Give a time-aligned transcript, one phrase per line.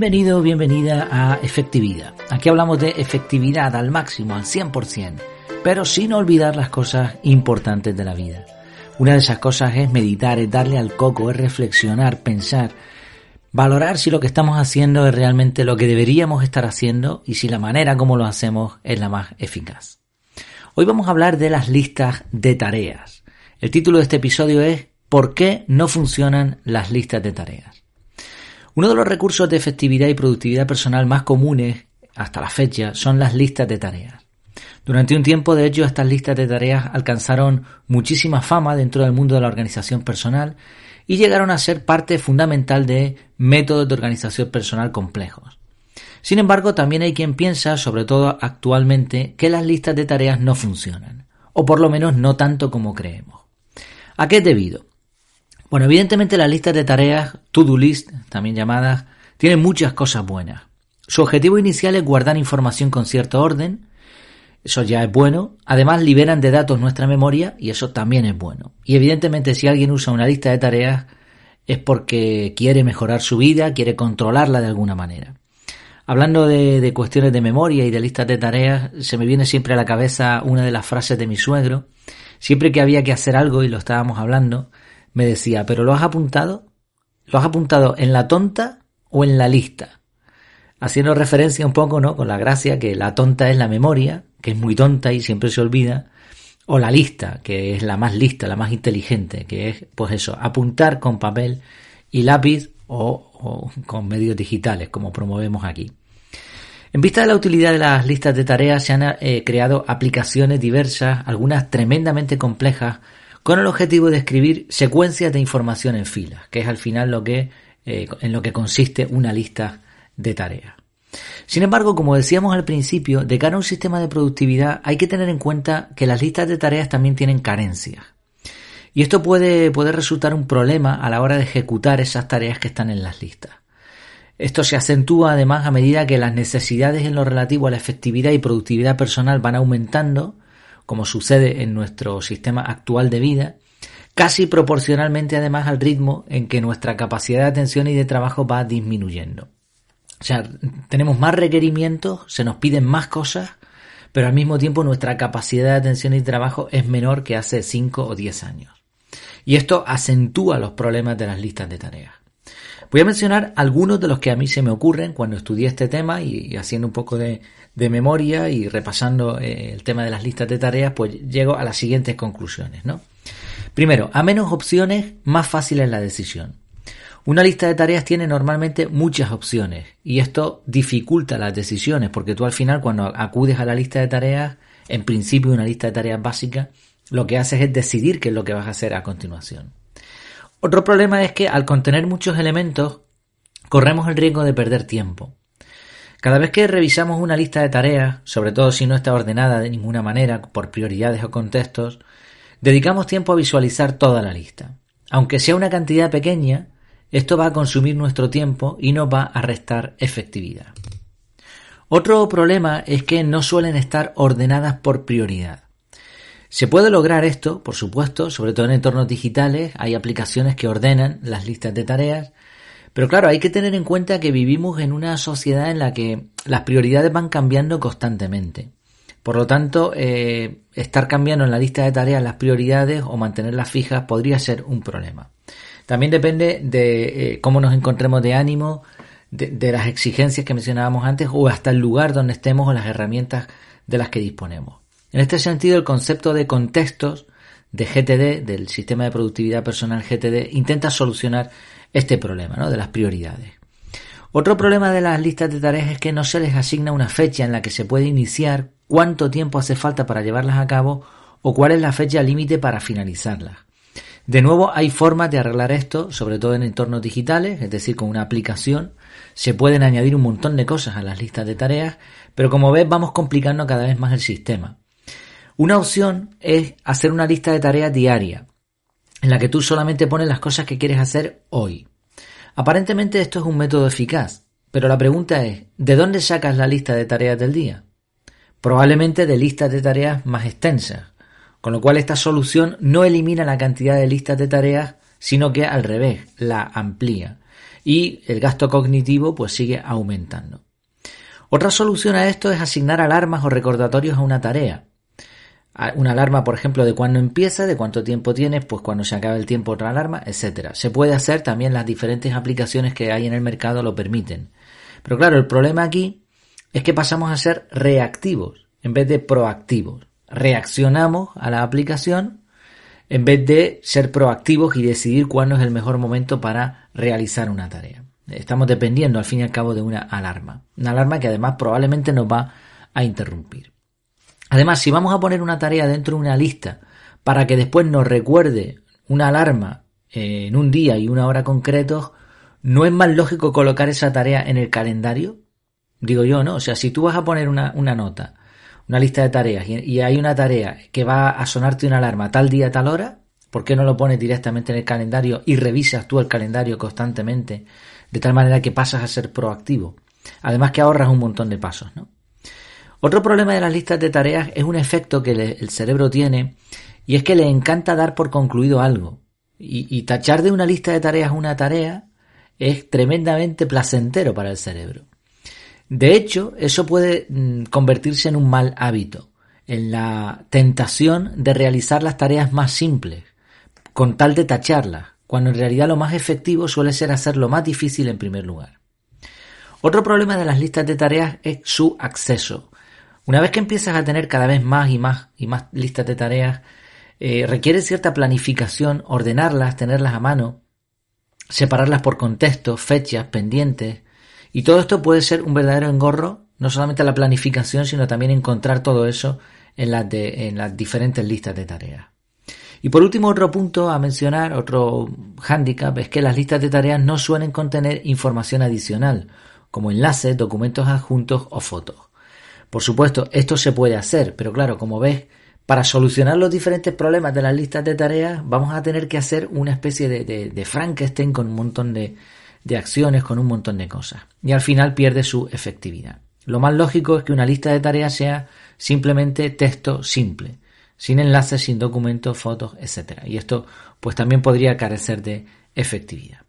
[0.00, 2.14] Bienvenido, bienvenida a Efectividad.
[2.30, 5.20] Aquí hablamos de efectividad al máximo, al 100%,
[5.62, 8.46] pero sin olvidar las cosas importantes de la vida.
[8.98, 12.70] Una de esas cosas es meditar, es darle al coco, es reflexionar, pensar,
[13.52, 17.50] valorar si lo que estamos haciendo es realmente lo que deberíamos estar haciendo y si
[17.50, 19.98] la manera como lo hacemos es la más eficaz.
[20.76, 23.22] Hoy vamos a hablar de las listas de tareas.
[23.58, 27.79] El título de este episodio es ¿Por qué no funcionan las listas de tareas?
[28.74, 33.18] Uno de los recursos de efectividad y productividad personal más comunes hasta la fecha son
[33.18, 34.26] las listas de tareas.
[34.84, 39.34] Durante un tiempo, de hecho, estas listas de tareas alcanzaron muchísima fama dentro del mundo
[39.34, 40.56] de la organización personal
[41.06, 45.58] y llegaron a ser parte fundamental de métodos de organización personal complejos.
[46.22, 50.54] Sin embargo, también hay quien piensa, sobre todo actualmente, que las listas de tareas no
[50.54, 53.40] funcionan, o por lo menos no tanto como creemos.
[54.16, 54.89] ¿A qué es debido?
[55.70, 59.04] Bueno, evidentemente las listas de tareas, to-do list, también llamadas,
[59.36, 60.62] tienen muchas cosas buenas.
[61.06, 63.86] Su objetivo inicial es guardar información con cierto orden,
[64.64, 65.56] eso ya es bueno.
[65.64, 68.72] Además liberan de datos nuestra memoria y eso también es bueno.
[68.84, 71.06] Y evidentemente si alguien usa una lista de tareas
[71.66, 75.34] es porque quiere mejorar su vida, quiere controlarla de alguna manera.
[76.04, 79.74] Hablando de, de, cuestiones de memoria y de listas de tareas, se me viene siempre
[79.74, 81.86] a la cabeza una de las frases de mi suegro.
[82.40, 84.70] Siempre que había que hacer algo y lo estábamos hablando,
[85.12, 86.66] me decía, ¿pero lo has apuntado?
[87.26, 90.00] ¿Lo has apuntado en la tonta o en la lista?
[90.80, 92.16] Haciendo referencia un poco, ¿no?
[92.16, 95.50] Con la gracia que la tonta es la memoria, que es muy tonta y siempre
[95.50, 96.10] se olvida,
[96.66, 100.38] o la lista, que es la más lista, la más inteligente, que es, pues eso,
[100.40, 101.60] apuntar con papel
[102.10, 105.90] y lápiz o, con medios digitales, como promovemos aquí.
[106.92, 110.60] En vista de la utilidad de las listas de tareas, se han eh, creado aplicaciones
[110.60, 112.98] diversas, algunas tremendamente complejas,
[113.42, 117.24] con el objetivo de escribir secuencias de información en filas, que es al final lo
[117.24, 117.50] que,
[117.84, 119.80] eh, en lo que consiste una lista
[120.16, 120.74] de tareas.
[121.46, 125.08] Sin embargo, como decíamos al principio, de cara a un sistema de productividad hay que
[125.08, 128.04] tener en cuenta que las listas de tareas también tienen carencias.
[128.92, 132.68] Y esto puede, puede resultar un problema a la hora de ejecutar esas tareas que
[132.68, 133.52] están en las listas.
[134.38, 138.30] Esto se acentúa además a medida que las necesidades en lo relativo a la efectividad
[138.30, 140.34] y productividad personal van aumentando
[140.90, 143.54] como sucede en nuestro sistema actual de vida,
[144.16, 148.64] casi proporcionalmente además al ritmo en que nuestra capacidad de atención y de trabajo va
[148.64, 149.44] disminuyendo.
[150.20, 150.42] O sea,
[150.88, 153.52] tenemos más requerimientos, se nos piden más cosas,
[154.10, 158.08] pero al mismo tiempo nuestra capacidad de atención y trabajo es menor que hace 5
[158.08, 158.82] o 10 años.
[159.44, 162.14] Y esto acentúa los problemas de las listas de tareas.
[162.90, 165.86] Voy a mencionar algunos de los que a mí se me ocurren cuando estudié este
[165.86, 167.40] tema y, haciendo un poco de,
[167.76, 171.76] memoria y repasando eh, el tema de las listas de tareas, pues llego a las
[171.76, 173.00] siguientes conclusiones, ¿no?
[173.74, 176.56] Primero, a menos opciones, más fácil es la decisión.
[177.24, 182.44] Una lista de tareas tiene normalmente muchas opciones y esto dificulta las decisiones porque tú
[182.44, 184.56] al final cuando acudes a la lista de tareas,
[184.88, 186.70] en principio una lista de tareas básica,
[187.10, 189.79] lo que haces es decidir qué es lo que vas a hacer a continuación.
[190.60, 193.00] Otro problema es que al contener muchos elementos,
[193.70, 195.34] corremos el riesgo de perder tiempo.
[196.20, 199.70] Cada vez que revisamos una lista de tareas, sobre todo si no está ordenada de
[199.70, 201.98] ninguna manera por prioridades o contextos,
[202.60, 204.76] dedicamos tiempo a visualizar toda la lista.
[205.10, 206.68] Aunque sea una cantidad pequeña,
[207.10, 210.74] esto va a consumir nuestro tiempo y nos va a restar efectividad.
[211.88, 215.69] Otro problema es que no suelen estar ordenadas por prioridad.
[216.50, 221.20] Se puede lograr esto, por supuesto, sobre todo en entornos digitales, hay aplicaciones que ordenan
[221.22, 222.32] las listas de tareas,
[222.92, 226.24] pero claro, hay que tener en cuenta que vivimos en una sociedad en la que
[226.44, 228.70] las prioridades van cambiando constantemente.
[229.22, 233.70] Por lo tanto, eh, estar cambiando en la lista de tareas las prioridades o mantenerlas
[233.70, 235.30] fijas podría ser un problema.
[235.86, 238.82] También depende de eh, cómo nos encontremos de ánimo,
[239.30, 242.86] de, de las exigencias que mencionábamos antes o hasta el lugar donde estemos o las
[242.86, 243.46] herramientas
[243.86, 244.79] de las que disponemos.
[245.12, 247.26] En este sentido, el concepto de contextos
[247.72, 251.50] de GTD, del sistema de productividad personal GTD, intenta solucionar
[251.92, 252.70] este problema ¿no?
[252.70, 253.52] de las prioridades.
[254.32, 257.44] Otro problema de las listas de tareas es que no se les asigna una fecha
[257.44, 261.04] en la que se puede iniciar, cuánto tiempo hace falta para llevarlas a cabo
[261.42, 263.56] o cuál es la fecha límite para finalizarlas.
[264.26, 268.08] De nuevo, hay formas de arreglar esto, sobre todo en entornos digitales, es decir, con
[268.08, 268.92] una aplicación.
[269.34, 271.98] Se pueden añadir un montón de cosas a las listas de tareas,
[272.36, 274.79] pero como ves, vamos complicando cada vez más el sistema.
[275.60, 278.46] Una opción es hacer una lista de tareas diaria,
[279.20, 281.86] en la que tú solamente pones las cosas que quieres hacer hoy.
[282.54, 286.94] Aparentemente esto es un método eficaz, pero la pregunta es, ¿de dónde sacas la lista
[286.94, 287.84] de tareas del día?
[288.62, 291.12] Probablemente de listas de tareas más extensas,
[291.60, 295.66] con lo cual esta solución no elimina la cantidad de listas de tareas, sino que
[295.66, 297.38] al revés, la amplía.
[297.84, 300.62] y el gasto cognitivo pues sigue aumentando.
[301.50, 304.86] Otra solución a esto es asignar alarmas o recordatorios a una tarea.
[305.94, 309.38] Una alarma, por ejemplo, de cuándo empieza, de cuánto tiempo tienes, pues cuando se acabe
[309.38, 310.74] el tiempo otra alarma, etcétera.
[310.74, 314.50] Se puede hacer también las diferentes aplicaciones que hay en el mercado lo permiten.
[315.02, 316.24] Pero claro, el problema aquí
[316.72, 320.06] es que pasamos a ser reactivos en vez de proactivos.
[320.28, 322.40] Reaccionamos a la aplicación
[323.08, 327.68] en vez de ser proactivos y decidir cuándo es el mejor momento para realizar una
[327.68, 328.04] tarea.
[328.28, 330.62] Estamos dependiendo al fin y al cabo de una alarma.
[330.76, 332.54] Una alarma que además probablemente nos va
[332.94, 333.72] a interrumpir.
[334.50, 336.80] Además, si vamos a poner una tarea dentro de una lista
[337.24, 342.12] para que después nos recuerde una alarma eh, en un día y una hora concretos,
[342.62, 345.38] ¿no es más lógico colocar esa tarea en el calendario?
[346.00, 346.56] Digo yo, ¿no?
[346.56, 348.34] O sea, si tú vas a poner una, una nota
[348.90, 352.48] una lista de tareas y, hay una tarea que va a sonarte una alarma tal
[352.48, 356.18] día, tal hora, ¿por qué no lo pones directamente en el calendario y revisas tú
[356.18, 357.66] el calendario constantemente
[358.10, 359.94] de tal manera que pasas a ser proactivo?
[360.42, 362.08] Además que ahorras un montón de pasos, ¿no?
[363.00, 366.56] Otro problema de las listas de tareas es un efecto que el cerebro tiene
[367.06, 369.20] y es que le encanta dar por concluido algo.
[369.58, 372.08] y tachar de una lista de tareas una tarea
[372.58, 375.04] es tremendamente placentero para el cerebro.
[375.90, 379.30] De hecho, eso puede mm, convertirse en un mal hábito,
[379.66, 383.24] en la tentación de realizar las tareas más simples,
[383.92, 387.64] con tal de tacharlas, cuando en realidad lo más efectivo suele ser hacer lo más
[387.64, 388.78] difícil en primer lugar.
[389.80, 392.69] Otro problema de las listas de tareas es su acceso.
[393.30, 396.16] Una vez que empiezas a tener cada vez más y más y más listas de
[396.16, 396.62] tareas,
[397.20, 400.62] eh, requiere cierta planificación, ordenarlas, tenerlas a mano,
[401.48, 404.00] separarlas por contextos, fechas, pendientes,
[404.50, 408.82] y todo esto puede ser un verdadero engorro, no solamente la planificación, sino también encontrar
[408.82, 409.38] todo eso
[409.76, 412.06] en las, en las diferentes listas de tareas.
[412.82, 415.08] Y por último, otro punto a mencionar, otro
[415.40, 419.28] hándicap, es que las listas de tareas no suelen contener información adicional,
[419.70, 422.09] como enlaces, documentos adjuntos o fotos.
[422.70, 425.24] Por supuesto, esto se puede hacer, pero claro, como ves,
[425.66, 429.48] para solucionar los diferentes problemas de las listas de tareas, vamos a tener que hacer
[429.50, 432.16] una especie de, de Frankenstein con un montón de,
[432.64, 434.22] de acciones con un montón de cosas.
[434.42, 436.18] Y al final pierde su efectividad.
[436.46, 440.58] Lo más lógico es que una lista de tareas sea simplemente texto simple,
[440.96, 443.22] sin enlaces, sin documentos, fotos, etc.
[443.26, 443.66] Y esto
[444.00, 446.40] pues también podría carecer de efectividad.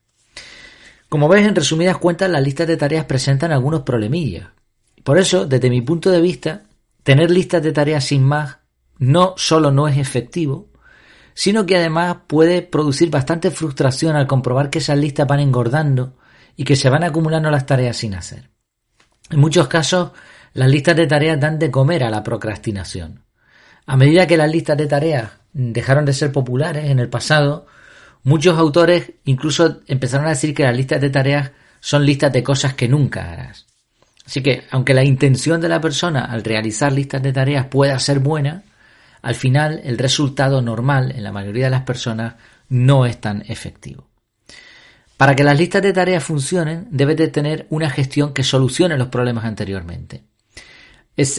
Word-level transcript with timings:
Como 1.10 1.28
ves, 1.28 1.46
en 1.46 1.56
resumidas 1.56 1.98
cuentas, 1.98 2.30
las 2.30 2.42
listas 2.42 2.68
de 2.68 2.78
tareas 2.78 3.06
presentan 3.06 3.52
algunos 3.52 3.82
problemillas. 3.82 4.48
Por 5.04 5.18
eso, 5.18 5.46
desde 5.46 5.70
mi 5.70 5.82
punto 5.82 6.10
de 6.12 6.22
vista, 6.22 6.64
tener 7.04 7.32
listas 7.32 7.64
de 7.64 7.72
tareas 7.72 8.06
sin 8.06 8.24
más 8.24 8.58
no 8.98 9.34
solo 9.36 9.72
no 9.72 9.88
es 9.88 9.98
efectivo, 9.98 10.70
sino 11.34 11.66
que 11.66 11.78
además 11.78 12.18
puede 12.28 12.62
producir 12.62 13.10
bastante 13.10 13.50
frustración 13.50 14.16
al 14.16 14.28
comprobar 14.28 14.70
que 14.70 14.80
esas 14.80 14.98
listas 14.98 15.28
van 15.28 15.40
engordando 15.40 16.18
y 16.56 16.64
que 16.64 16.76
se 16.76 16.90
van 16.90 17.04
acumulando 17.04 17.50
las 17.50 17.66
tareas 17.66 17.98
sin 17.98 18.14
hacer. 18.14 18.52
En 19.32 19.40
muchos 19.40 19.68
casos, 19.68 20.12
las 20.54 20.70
listas 20.70 20.96
de 20.96 21.08
tareas 21.08 21.40
dan 21.40 21.58
de 21.58 21.72
comer 21.72 22.04
a 22.04 22.12
la 22.12 22.22
procrastinación. 22.22 23.24
A 23.86 23.98
medida 23.98 24.28
que 24.28 24.38
las 24.38 24.52
listas 24.52 24.78
de 24.78 24.88
tareas 24.88 25.32
dejaron 25.54 26.06
de 26.06 26.14
ser 26.14 26.32
populares 26.32 26.86
en 26.86 27.00
el 27.00 27.10
pasado, 27.10 27.66
muchos 28.24 28.60
autores 28.60 29.14
incluso 29.24 29.82
empezaron 29.88 30.28
a 30.28 30.32
decir 30.32 30.54
que 30.54 30.64
las 30.64 30.76
listas 30.76 31.02
de 31.02 31.10
tareas 31.10 31.52
son 31.80 32.06
listas 32.06 32.32
de 32.32 32.44
cosas 32.44 32.76
que 32.76 32.88
nunca 32.88 33.32
harás. 33.32 33.71
Así 34.26 34.42
que, 34.42 34.64
aunque 34.72 34.94
la 34.94 35.04
intención 35.04 35.60
de 35.62 35.70
la 35.70 35.82
persona 35.82 36.26
al 36.26 36.44
realizar 36.44 36.92
listas 36.92 37.22
de 37.22 37.34
tareas 37.34 37.66
pueda 37.68 37.98
ser 38.00 38.20
buena, 38.20 38.64
al 39.22 39.36
final 39.36 39.82
el 39.84 39.98
resultado 39.98 40.62
normal 40.62 41.12
en 41.16 41.24
la 41.24 41.32
mayoría 41.32 41.66
de 41.66 41.72
las 41.72 41.84
personas 41.84 42.36
no 42.70 43.06
es 43.06 43.20
tan 43.20 43.44
efectivo. 43.48 44.08
Para 45.18 45.36
que 45.36 45.44
las 45.44 45.58
listas 45.58 45.84
de 45.84 45.94
tareas 45.94 46.24
funcionen, 46.24 46.88
debe 46.90 47.14
de 47.14 47.28
tener 47.28 47.68
una 47.70 47.90
gestión 47.90 48.34
que 48.34 48.44
solucione 48.44 48.98
los 48.98 49.10
problemas 49.10 49.46
anteriormente. 49.46 50.24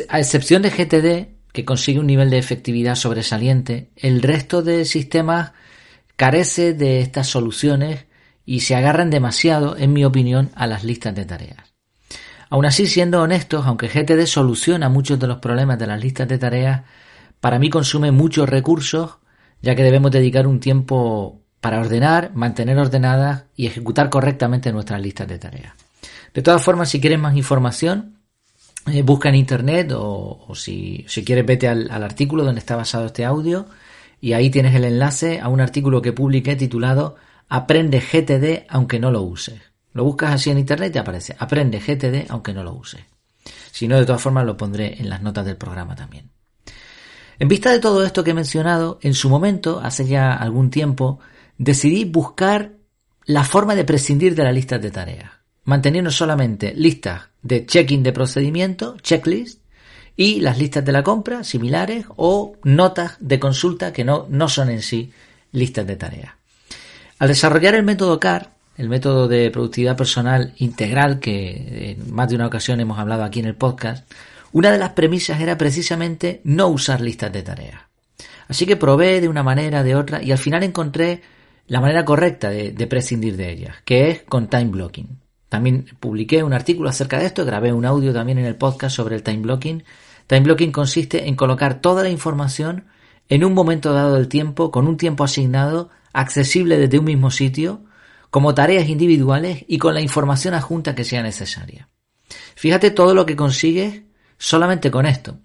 a 0.08 0.20
excepción 0.20 0.62
de 0.62 0.70
GTD, 0.70 1.52
que 1.52 1.64
consigue 1.64 1.98
un 1.98 2.06
nivel 2.06 2.30
de 2.30 2.38
efectividad 2.38 2.94
sobresaliente, 2.94 3.90
el 3.96 4.22
resto 4.22 4.62
de 4.62 4.84
sistemas 4.84 5.52
carece 6.16 6.74
de 6.74 7.00
estas 7.00 7.26
soluciones 7.26 8.06
y 8.46 8.60
se 8.60 8.76
agarran 8.76 9.10
demasiado, 9.10 9.76
en 9.76 9.92
mi 9.92 10.04
opinión, 10.04 10.50
a 10.54 10.66
las 10.66 10.84
listas 10.84 11.14
de 11.14 11.24
tareas. 11.24 11.71
Aún 12.52 12.66
así, 12.66 12.86
siendo 12.86 13.22
honestos, 13.22 13.64
aunque 13.64 13.88
GTD 13.88 14.26
soluciona 14.26 14.90
muchos 14.90 15.18
de 15.18 15.26
los 15.26 15.38
problemas 15.38 15.78
de 15.78 15.86
las 15.86 15.98
listas 15.98 16.28
de 16.28 16.36
tareas, 16.36 16.82
para 17.40 17.58
mí 17.58 17.70
consume 17.70 18.10
muchos 18.10 18.46
recursos, 18.46 19.16
ya 19.62 19.74
que 19.74 19.82
debemos 19.82 20.10
dedicar 20.10 20.46
un 20.46 20.60
tiempo 20.60 21.40
para 21.62 21.80
ordenar, 21.80 22.32
mantener 22.34 22.76
ordenadas 22.76 23.44
y 23.56 23.68
ejecutar 23.68 24.10
correctamente 24.10 24.70
nuestras 24.70 25.00
listas 25.00 25.28
de 25.28 25.38
tareas. 25.38 25.72
De 26.34 26.42
todas 26.42 26.62
formas, 26.62 26.90
si 26.90 27.00
quieres 27.00 27.18
más 27.18 27.38
información, 27.38 28.18
eh, 28.92 29.00
busca 29.00 29.30
en 29.30 29.36
internet 29.36 29.90
o, 29.96 30.52
si, 30.54 31.06
quieres 31.24 31.46
vete 31.46 31.68
al, 31.68 31.90
al, 31.90 32.02
artículo 32.02 32.44
donde 32.44 32.58
está 32.58 32.76
basado 32.76 33.06
este 33.06 33.24
audio 33.24 33.64
y 34.20 34.34
ahí 34.34 34.50
tienes 34.50 34.74
el 34.74 34.84
enlace 34.84 35.40
a 35.40 35.48
un 35.48 35.62
artículo 35.62 36.02
que 36.02 36.12
publiqué 36.12 36.54
titulado 36.54 37.16
Aprende 37.48 38.00
GTD 38.00 38.66
aunque 38.68 39.00
no 39.00 39.10
lo 39.10 39.22
uses. 39.22 39.71
Lo 39.92 40.04
buscas 40.04 40.32
así 40.32 40.50
en 40.50 40.58
internet 40.58 40.90
y 40.90 40.92
te 40.92 40.98
aparece 40.98 41.36
Aprende 41.38 41.78
GTD 41.78 42.30
aunque 42.30 42.54
no 42.54 42.62
lo 42.62 42.72
uses. 42.72 43.00
Si 43.70 43.88
no, 43.88 43.98
de 43.98 44.06
todas 44.06 44.22
formas 44.22 44.46
lo 44.46 44.56
pondré 44.56 45.00
en 45.00 45.08
las 45.08 45.22
notas 45.22 45.44
del 45.44 45.56
programa 45.56 45.94
también. 45.94 46.30
En 47.38 47.48
vista 47.48 47.70
de 47.70 47.80
todo 47.80 48.04
esto 48.04 48.22
que 48.22 48.30
he 48.30 48.34
mencionado, 48.34 48.98
en 49.02 49.14
su 49.14 49.28
momento, 49.28 49.80
hace 49.82 50.06
ya 50.06 50.32
algún 50.32 50.70
tiempo, 50.70 51.18
decidí 51.58 52.04
buscar 52.04 52.72
la 53.24 53.44
forma 53.44 53.74
de 53.74 53.84
prescindir 53.84 54.34
de 54.34 54.44
las 54.44 54.54
listas 54.54 54.80
de 54.80 54.90
tareas, 54.90 55.30
manteniendo 55.64 56.10
solamente 56.10 56.72
listas 56.74 57.22
de 57.42 57.66
check-in 57.66 58.02
de 58.02 58.12
procedimiento, 58.12 58.96
checklist, 58.98 59.62
y 60.16 60.40
las 60.40 60.58
listas 60.58 60.84
de 60.84 60.92
la 60.92 61.02
compra 61.02 61.42
similares 61.42 62.04
o 62.16 62.54
notas 62.64 63.16
de 63.18 63.40
consulta 63.40 63.92
que 63.92 64.04
no, 64.04 64.26
no 64.28 64.48
son 64.48 64.70
en 64.70 64.82
sí 64.82 65.12
listas 65.52 65.86
de 65.86 65.96
tareas. 65.96 66.34
Al 67.18 67.28
desarrollar 67.28 67.74
el 67.74 67.82
método 67.82 68.20
CAR, 68.20 68.52
el 68.76 68.88
método 68.88 69.28
de 69.28 69.50
productividad 69.50 69.96
personal 69.96 70.54
integral 70.56 71.20
que 71.20 71.92
en 71.92 72.14
más 72.14 72.28
de 72.28 72.36
una 72.36 72.46
ocasión 72.46 72.80
hemos 72.80 72.98
hablado 72.98 73.24
aquí 73.24 73.40
en 73.40 73.46
el 73.46 73.54
podcast, 73.54 74.10
una 74.52 74.70
de 74.70 74.78
las 74.78 74.90
premisas 74.90 75.40
era 75.40 75.56
precisamente 75.56 76.40
no 76.44 76.68
usar 76.68 77.00
listas 77.00 77.32
de 77.32 77.42
tareas. 77.42 77.80
Así 78.48 78.66
que 78.66 78.76
probé 78.76 79.20
de 79.20 79.28
una 79.28 79.42
manera, 79.42 79.82
de 79.82 79.94
otra, 79.94 80.22
y 80.22 80.30
al 80.30 80.38
final 80.38 80.62
encontré 80.62 81.22
la 81.66 81.80
manera 81.80 82.04
correcta 82.04 82.50
de, 82.50 82.86
prescindir 82.86 83.36
de 83.36 83.50
ellas, 83.50 83.76
que 83.84 84.10
es 84.10 84.22
con 84.22 84.48
time 84.48 84.66
blocking. 84.66 85.20
También 85.48 85.86
publiqué 86.00 86.42
un 86.42 86.52
artículo 86.52 86.88
acerca 86.88 87.18
de 87.18 87.26
esto, 87.26 87.44
grabé 87.44 87.72
un 87.72 87.86
audio 87.86 88.12
también 88.12 88.38
en 88.38 88.44
el 88.44 88.56
podcast 88.56 88.96
sobre 88.96 89.16
el 89.16 89.22
time 89.22 89.38
blocking. 89.38 89.84
Time 90.26 90.40
blocking 90.42 90.72
consiste 90.72 91.28
en 91.28 91.36
colocar 91.36 91.80
toda 91.80 92.02
la 92.02 92.10
información 92.10 92.86
en 93.28 93.44
un 93.44 93.54
momento 93.54 93.92
dado 93.92 94.14
del 94.14 94.28
tiempo, 94.28 94.70
con 94.70 94.86
un 94.86 94.96
tiempo 94.96 95.24
asignado, 95.24 95.90
accesible 96.12 96.76
desde 96.76 96.98
un 96.98 97.06
mismo 97.06 97.30
sitio, 97.30 97.82
como 98.32 98.54
tareas 98.54 98.88
individuales 98.88 99.62
y 99.68 99.76
con 99.76 99.92
la 99.92 100.00
información 100.00 100.54
adjunta 100.54 100.94
que 100.94 101.04
sea 101.04 101.22
necesaria. 101.22 101.90
Fíjate 102.54 102.90
todo 102.90 103.12
lo 103.14 103.26
que 103.26 103.36
consigues 103.36 104.04
solamente 104.38 104.90
con 104.90 105.04
esto. 105.04 105.40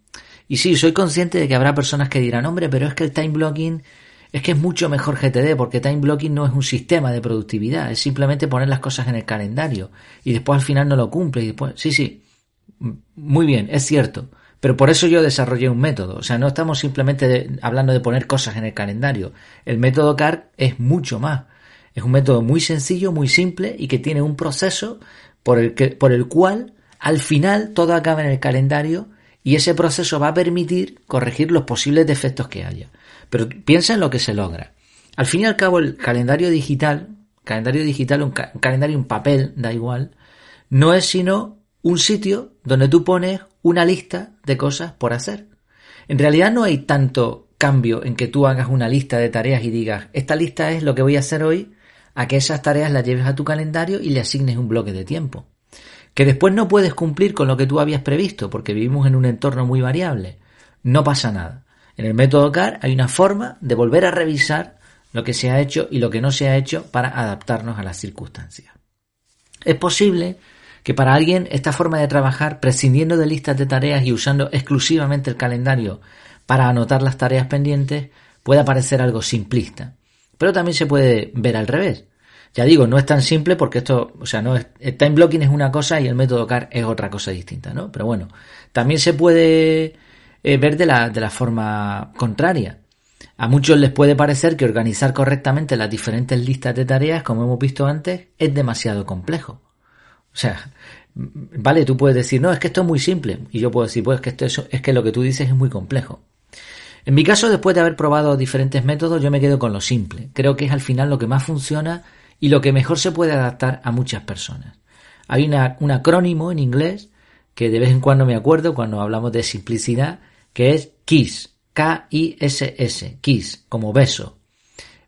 Y 0.47 0.55
sí, 0.55 0.77
soy 0.77 0.93
consciente 0.93 1.37
de 1.37 1.49
que 1.49 1.55
habrá 1.55 1.75
personas 1.75 2.07
que 2.07 2.21
dirán, 2.21 2.45
hombre, 2.45 2.69
pero 2.69 2.87
es 2.87 2.93
que 2.93 3.03
el 3.03 3.11
time 3.11 3.27
blocking 3.27 3.83
es 4.31 4.41
que 4.41 4.53
es 4.53 4.57
mucho 4.57 4.87
mejor 4.87 5.19
GTD 5.19 5.57
porque 5.57 5.81
time 5.81 5.97
blocking 5.97 6.33
no 6.33 6.45
es 6.45 6.53
un 6.53 6.63
sistema 6.63 7.11
de 7.11 7.19
productividad, 7.19 7.91
es 7.91 7.99
simplemente 7.99 8.47
poner 8.47 8.69
las 8.69 8.79
cosas 8.79 9.09
en 9.09 9.15
el 9.15 9.25
calendario 9.25 9.91
y 10.23 10.31
después 10.31 10.61
al 10.61 10.65
final 10.65 10.87
no 10.87 10.95
lo 10.95 11.11
cumple 11.11 11.43
y 11.43 11.47
después, 11.47 11.73
sí, 11.75 11.91
sí, 11.91 12.23
muy 13.15 13.45
bien, 13.45 13.67
es 13.69 13.85
cierto, 13.85 14.29
pero 14.61 14.77
por 14.77 14.89
eso 14.89 15.07
yo 15.07 15.21
desarrollé 15.21 15.67
un 15.67 15.79
método, 15.79 16.15
o 16.15 16.23
sea, 16.23 16.37
no 16.37 16.47
estamos 16.47 16.79
simplemente 16.79 17.49
hablando 17.61 17.91
de 17.91 17.99
poner 17.99 18.27
cosas 18.27 18.55
en 18.55 18.63
el 18.63 18.73
calendario, 18.73 19.33
el 19.65 19.77
método 19.77 20.15
CAR 20.15 20.51
es 20.55 20.79
mucho 20.79 21.19
más, 21.19 21.43
es 21.97 22.03
un 22.03 22.11
método 22.11 22.43
muy 22.43 22.59
sencillo, 22.59 23.11
muy 23.11 23.27
simple 23.27 23.75
y 23.75 23.87
que 23.87 23.97
tiene 23.97 24.21
un 24.21 24.35
proceso 24.35 24.99
por 25.41 25.57
el, 25.57 25.73
que, 25.73 25.87
por 25.87 26.11
el 26.11 26.27
cual 26.27 26.75
al 26.99 27.17
final 27.17 27.71
todo 27.73 27.95
acaba 27.95 28.21
en 28.21 28.29
el 28.29 28.39
calendario 28.39 29.07
y 29.43 29.55
ese 29.55 29.73
proceso 29.73 30.19
va 30.19 30.27
a 30.27 30.33
permitir 30.35 31.01
corregir 31.07 31.51
los 31.51 31.63
posibles 31.63 32.05
defectos 32.05 32.49
que 32.49 32.63
haya. 32.63 32.91
Pero 33.31 33.49
piensa 33.49 33.95
en 33.95 33.99
lo 33.99 34.11
que 34.11 34.19
se 34.19 34.35
logra. 34.35 34.73
Al 35.15 35.25
fin 35.25 35.41
y 35.41 35.45
al 35.45 35.55
cabo, 35.55 35.79
el 35.79 35.97
calendario 35.97 36.51
digital, 36.51 37.15
calendario 37.43 37.83
digital, 37.83 38.21
un, 38.21 38.29
calendario 38.29 38.95
en 38.95 39.05
papel, 39.05 39.53
da 39.55 39.73
igual, 39.73 40.11
no 40.69 40.93
es 40.93 41.03
sino 41.03 41.57
un 41.81 41.97
sitio 41.97 42.53
donde 42.63 42.89
tú 42.89 43.03
pones 43.03 43.41
una 43.63 43.85
lista 43.85 44.33
de 44.45 44.55
cosas 44.55 44.91
por 44.91 45.13
hacer. 45.13 45.47
En 46.07 46.19
realidad 46.19 46.51
no 46.51 46.61
hay 46.61 46.77
tanto 46.77 47.47
cambio 47.57 48.05
en 48.05 48.15
que 48.15 48.27
tú 48.27 48.45
hagas 48.45 48.67
una 48.69 48.87
lista 48.87 49.17
de 49.17 49.29
tareas 49.29 49.63
y 49.63 49.71
digas, 49.71 50.09
esta 50.13 50.35
lista 50.35 50.69
es 50.69 50.83
lo 50.83 50.93
que 50.93 51.01
voy 51.01 51.15
a 51.15 51.21
hacer 51.21 51.41
hoy, 51.41 51.71
a 52.17 52.27
que 52.27 52.37
esas 52.37 52.63
tareas 52.63 52.91
las 52.91 53.03
lleves 53.03 53.27
a 53.27 53.35
tu 53.35 53.43
calendario 53.43 54.01
y 54.01 54.09
le 54.09 54.21
asignes 54.21 54.57
un 54.57 54.67
bloque 54.67 54.91
de 54.91 55.05
tiempo. 55.05 55.45
Que 56.15 56.25
después 56.25 56.51
no 56.51 56.67
puedes 56.67 56.95
cumplir 56.95 57.35
con 57.35 57.47
lo 57.47 57.55
que 57.57 57.67
tú 57.67 57.79
habías 57.79 58.01
previsto, 58.01 58.49
porque 58.49 58.73
vivimos 58.73 59.05
en 59.05 59.15
un 59.15 59.25
entorno 59.25 59.67
muy 59.67 59.81
variable. 59.81 60.39
No 60.81 61.03
pasa 61.03 61.31
nada. 61.31 61.65
En 61.95 62.07
el 62.07 62.15
método 62.15 62.51
CAR 62.51 62.79
hay 62.81 62.91
una 62.91 63.07
forma 63.07 63.59
de 63.61 63.75
volver 63.75 64.03
a 64.03 64.09
revisar 64.09 64.79
lo 65.13 65.23
que 65.23 65.35
se 65.35 65.51
ha 65.51 65.59
hecho 65.59 65.87
y 65.91 65.99
lo 65.99 66.09
que 66.09 66.19
no 66.19 66.31
se 66.31 66.49
ha 66.49 66.57
hecho 66.57 66.87
para 66.89 67.09
adaptarnos 67.09 67.77
a 67.77 67.83
las 67.83 67.97
circunstancias. 67.97 68.73
Es 69.63 69.75
posible 69.75 70.37
que 70.81 70.95
para 70.95 71.13
alguien 71.13 71.47
esta 71.51 71.71
forma 71.71 71.99
de 71.99 72.07
trabajar, 72.07 72.59
prescindiendo 72.59 73.15
de 73.15 73.27
listas 73.27 73.57
de 73.57 73.67
tareas 73.67 74.03
y 74.03 74.11
usando 74.11 74.49
exclusivamente 74.51 75.29
el 75.29 75.37
calendario 75.37 76.01
para 76.47 76.67
anotar 76.67 77.03
las 77.03 77.17
tareas 77.17 77.45
pendientes, 77.45 78.09
pueda 78.41 78.65
parecer 78.65 79.03
algo 79.03 79.21
simplista. 79.21 79.96
Pero 80.37 80.53
también 80.53 80.75
se 80.75 80.85
puede 80.85 81.31
ver 81.33 81.57
al 81.57 81.67
revés. 81.67 82.05
Ya 82.53 82.63
digo, 82.65 82.87
no 82.87 82.97
es 82.97 83.05
tan 83.05 83.21
simple 83.21 83.55
porque 83.55 83.79
esto, 83.79 84.13
o 84.19 84.25
sea, 84.25 84.41
no 84.41 84.55
es, 84.55 84.67
el 84.79 84.97
time 84.97 85.11
blocking 85.11 85.43
es 85.43 85.49
una 85.49 85.71
cosa 85.71 85.99
y 85.99 86.07
el 86.07 86.15
método 86.15 86.47
CAR 86.47 86.69
es 86.71 86.85
otra 86.85 87.09
cosa 87.09 87.31
distinta, 87.31 87.73
¿no? 87.73 87.91
Pero 87.91 88.05
bueno, 88.05 88.29
también 88.71 88.99
se 88.99 89.13
puede 89.13 89.95
eh, 90.43 90.57
ver 90.57 90.77
de 90.77 90.85
la, 90.85 91.09
de 91.09 91.21
la 91.21 91.29
forma 91.29 92.11
contraria. 92.17 92.79
A 93.37 93.47
muchos 93.47 93.77
les 93.77 93.91
puede 93.91 94.15
parecer 94.15 94.57
que 94.57 94.65
organizar 94.65 95.13
correctamente 95.13 95.77
las 95.77 95.89
diferentes 95.89 96.39
listas 96.39 96.73
de 96.73 96.85
tareas, 96.85 97.23
como 97.23 97.43
hemos 97.43 97.59
visto 97.59 97.85
antes, 97.85 98.27
es 98.39 98.53
demasiado 98.53 99.05
complejo. 99.05 99.61
O 100.33 100.35
sea, 100.39 100.71
vale, 101.13 101.85
tú 101.85 101.97
puedes 101.97 102.15
decir, 102.15 102.41
no, 102.41 102.51
es 102.51 102.59
que 102.59 102.67
esto 102.67 102.81
es 102.81 102.87
muy 102.87 102.99
simple. 102.99 103.39
Y 103.51 103.59
yo 103.59 103.71
puedo 103.71 103.85
decir, 103.85 104.03
pues 104.03 104.21
que 104.21 104.29
esto 104.29 104.45
es, 104.45 104.63
es 104.71 104.81
que 104.81 104.93
lo 104.93 105.03
que 105.03 105.11
tú 105.11 105.21
dices 105.21 105.47
es 105.47 105.55
muy 105.55 105.69
complejo. 105.69 106.21
En 107.07 107.13
mi 107.13 107.23
caso, 107.23 107.49
después 107.49 107.73
de 107.73 107.79
haber 107.79 107.95
probado 107.95 108.35
diferentes 108.35 108.83
métodos, 108.83 109.23
yo 109.23 109.31
me 109.31 109.39
quedo 109.39 109.57
con 109.57 109.71
lo 109.71 109.79
simple. 109.79 110.29
Creo 110.33 110.57
que 110.57 110.65
es 110.65 110.73
al 110.73 110.81
final 110.81 111.09
lo 111.09 111.17
que 111.17 111.25
más 111.25 111.41
funciona 111.41 112.03
y 112.37 112.49
lo 112.49 112.59
que 112.59 112.73
mejor 112.73 112.99
se 112.99 113.13
puede 113.13 113.31
adaptar 113.31 113.79
a 113.85 113.93
muchas 113.93 114.23
personas. 114.23 114.77
Hay 115.29 115.45
una, 115.45 115.77
un 115.79 115.91
acrónimo 115.91 116.51
en 116.51 116.59
inglés 116.59 117.07
que 117.55 117.69
de 117.69 117.79
vez 117.79 117.91
en 117.91 118.01
cuando 118.01 118.25
me 118.25 118.35
acuerdo 118.35 118.75
cuando 118.75 118.99
hablamos 118.99 119.31
de 119.31 119.43
simplicidad, 119.43 120.19
que 120.51 120.71
es 120.71 120.91
KISS, 121.05 121.55
K-I-S-S, 121.71 123.19
KISS, 123.21 123.63
como 123.69 123.93
beso. 123.93 124.39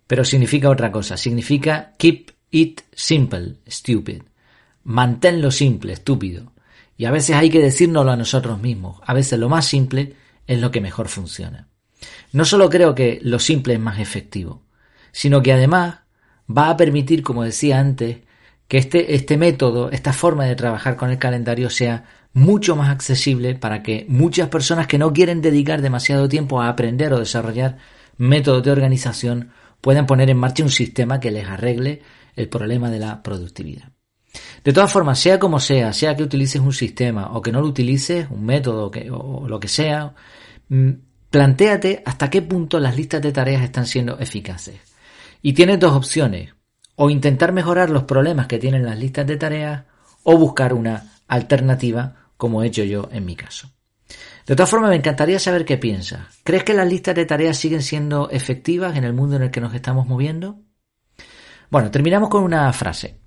Pero 0.08 0.24
significa 0.24 0.70
otra 0.70 0.94
cosa, 0.94 1.18
significa 1.18 1.96
Keep 1.98 2.32
It 2.52 2.82
Simple, 2.94 3.58
Stupid. 3.68 4.22
Manténlo 4.86 5.52
simple, 5.52 5.92
estúpido. 5.92 6.54
Y 6.96 7.04
a 7.04 7.12
veces 7.12 7.36
hay 7.36 7.50
que 7.50 7.60
decírnoslo 7.60 8.14
a 8.14 8.16
nosotros 8.16 8.62
mismos. 8.62 9.02
A 9.06 9.14
veces 9.14 9.38
lo 9.38 9.50
más 9.50 9.66
simple 9.66 10.16
es 10.48 10.62
lo 10.62 10.72
que 10.72 10.80
mejor 10.80 11.10
funciona. 11.10 11.69
No 12.32 12.46
solo 12.46 12.70
creo 12.70 12.96
que 12.96 13.20
lo 13.22 13.40
simple 13.40 13.74
es 13.74 13.80
más 13.80 14.00
efectivo, 14.00 14.64
sino 15.12 15.42
que 15.42 15.54
además 15.54 16.00
va 16.50 16.70
a 16.70 16.78
permitir, 16.78 17.24
como 17.24 17.44
decía 17.44 17.80
antes, 17.80 18.20
que 18.68 18.78
este, 18.78 19.16
este 19.16 19.38
método, 19.38 19.90
esta 19.92 20.14
forma 20.14 20.46
de 20.46 20.56
trabajar 20.56 20.96
con 20.96 21.10
el 21.10 21.18
calendario 21.18 21.70
sea 21.70 22.06
mucho 22.34 22.76
más 22.76 22.90
accesible 22.90 23.56
para 23.56 23.82
que 23.82 24.06
muchas 24.08 24.50
personas 24.50 24.86
que 24.86 25.00
no 25.00 25.12
quieren 25.12 25.42
dedicar 25.42 25.82
demasiado 25.82 26.30
tiempo 26.30 26.62
a 26.62 26.70
aprender 26.70 27.12
o 27.14 27.20
desarrollar 27.20 27.78
métodos 28.18 28.64
de 28.64 28.72
organización 28.72 29.52
puedan 29.82 30.06
poner 30.06 30.30
en 30.30 30.38
marcha 30.38 30.64
un 30.64 30.70
sistema 30.70 31.20
que 31.20 31.32
les 31.32 31.48
arregle 31.48 32.02
el 32.36 32.48
problema 32.50 32.92
de 32.92 33.00
la 33.00 33.24
productividad. 33.24 33.92
De 34.64 34.74
todas 34.74 34.92
formas, 34.92 35.20
sea 35.20 35.40
como 35.40 35.60
sea, 35.60 35.92
sea 35.94 36.16
que 36.16 36.24
utilices 36.24 36.62
un 36.62 36.74
sistema 36.74 37.32
o 37.34 37.42
que 37.42 37.52
no 37.52 37.62
lo 37.62 37.68
utilices, 37.68 38.28
un 38.30 38.46
método 38.46 38.92
o 39.12 39.48
lo 39.48 39.60
que 39.60 39.68
sea, 39.68 40.14
mm, 40.68 40.92
plantéate 41.30 42.02
hasta 42.06 42.30
qué 42.30 42.42
punto 42.42 42.80
las 42.80 42.96
listas 42.96 43.22
de 43.22 43.32
tareas 43.32 43.64
están 43.64 43.86
siendo 43.86 44.20
eficaces. 44.20 44.80
Y 45.42 45.54
tienes 45.54 45.80
dos 45.80 45.94
opciones 45.94 46.54
o 46.96 47.10
intentar 47.10 47.54
mejorar 47.54 47.90
los 47.90 48.04
problemas 48.04 48.48
que 48.48 48.60
tienen 48.60 48.86
las 48.86 49.00
listas 49.00 49.26
de 49.26 49.38
tareas 49.38 49.84
o 50.24 50.38
buscar 50.38 50.74
una 50.74 51.14
alternativa 51.28 52.16
como 52.36 52.64
he 52.64 52.68
hecho 52.68 52.84
yo 52.84 53.10
en 53.12 53.26
mi 53.26 53.36
caso. 53.36 53.70
De 54.46 54.56
todas 54.56 54.70
formas, 54.70 54.90
me 54.90 54.96
encantaría 54.96 55.40
saber 55.40 55.64
qué 55.64 55.78
piensas. 55.78 56.22
¿Crees 56.44 56.64
que 56.64 56.74
las 56.74 56.90
listas 56.90 57.14
de 57.14 57.26
tareas 57.26 57.58
siguen 57.58 57.84
siendo 57.84 58.30
efectivas 58.32 58.98
en 58.98 59.04
el 59.04 59.14
mundo 59.14 59.36
en 59.36 59.44
el 59.44 59.52
que 59.52 59.62
nos 59.62 59.74
estamos 59.74 60.08
moviendo? 60.08 60.60
Bueno, 61.70 61.92
terminamos 61.92 62.30
con 62.30 62.44
una 62.44 62.74
frase 62.74 63.20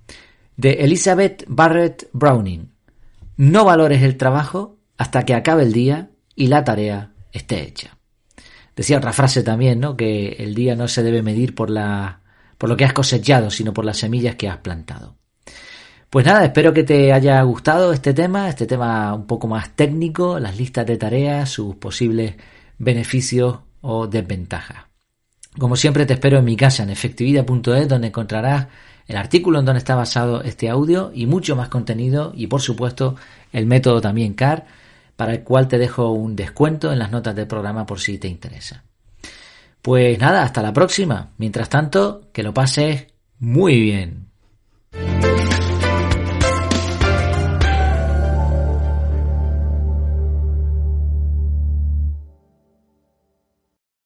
de 0.57 0.73
Elizabeth 0.73 1.45
Barrett 1.47 2.09
Browning. 2.11 2.73
No 3.37 3.63
valores 3.63 4.03
el 4.03 4.17
trabajo 4.17 4.77
hasta 4.97 5.23
que 5.23 5.33
acabe 5.33 5.63
el 5.63 5.71
día 5.71 6.11
y 6.35 6.47
la 6.47 6.63
tarea 6.63 7.12
esté 7.33 7.63
hecha. 7.63 7.97
Decía 8.75 8.97
otra 8.97 9.11
frase 9.13 9.43
también, 9.43 9.79
¿no? 9.79 9.97
Que 9.97 10.37
el 10.39 10.55
día 10.55 10.75
no 10.75 10.87
se 10.87 11.03
debe 11.03 11.21
medir 11.21 11.53
por 11.53 11.69
la 11.69 12.21
por 12.57 12.69
lo 12.69 12.77
que 12.77 12.85
has 12.85 12.93
cosechado, 12.93 13.51
sino 13.51 13.73
por 13.73 13.83
las 13.83 13.97
semillas 13.97 14.35
que 14.35 14.47
has 14.47 14.59
plantado. 14.59 15.17
Pues 16.09 16.25
nada, 16.25 16.45
espero 16.45 16.73
que 16.73 16.83
te 16.83 17.11
haya 17.11 17.41
gustado 17.41 17.91
este 17.91 18.13
tema, 18.13 18.47
este 18.47 18.65
tema 18.65 19.13
un 19.13 19.27
poco 19.27 19.47
más 19.47 19.75
técnico, 19.75 20.39
las 20.39 20.57
listas 20.57 20.85
de 20.85 20.95
tareas, 20.95 21.49
sus 21.49 21.75
posibles 21.75 22.35
beneficios 22.77 23.59
o 23.81 24.07
desventajas. 24.07 24.85
Como 25.57 25.75
siempre 25.75 26.05
te 26.05 26.13
espero 26.13 26.37
en 26.37 26.45
mi 26.45 26.55
casa 26.55 26.83
en 26.83 26.91
efectividad.es 26.91 27.87
donde 27.87 28.07
encontrarás 28.07 28.67
el 29.07 29.17
artículo 29.17 29.59
en 29.59 29.65
donde 29.65 29.79
está 29.79 29.95
basado 29.95 30.41
este 30.41 30.69
audio 30.69 31.11
y 31.13 31.25
mucho 31.25 31.55
más 31.55 31.69
contenido 31.69 32.31
y 32.35 32.47
por 32.47 32.61
supuesto 32.61 33.15
el 33.51 33.65
método 33.65 33.99
también 33.99 34.33
CAR 34.35 34.65
para 35.15 35.33
el 35.33 35.43
cual 35.43 35.67
te 35.67 35.77
dejo 35.77 36.11
un 36.11 36.35
descuento 36.35 36.91
en 36.91 36.99
las 36.99 37.11
notas 37.11 37.35
del 37.35 37.47
programa 37.47 37.85
por 37.85 37.99
si 37.99 38.17
te 38.17 38.27
interesa. 38.27 38.83
Pues 39.81 40.17
nada, 40.19 40.43
hasta 40.43 40.61
la 40.61 40.73
próxima. 40.73 41.31
Mientras 41.37 41.69
tanto, 41.69 42.29
que 42.31 42.43
lo 42.43 42.53
pases 42.53 43.07
muy 43.39 43.81
bien. 43.81 44.27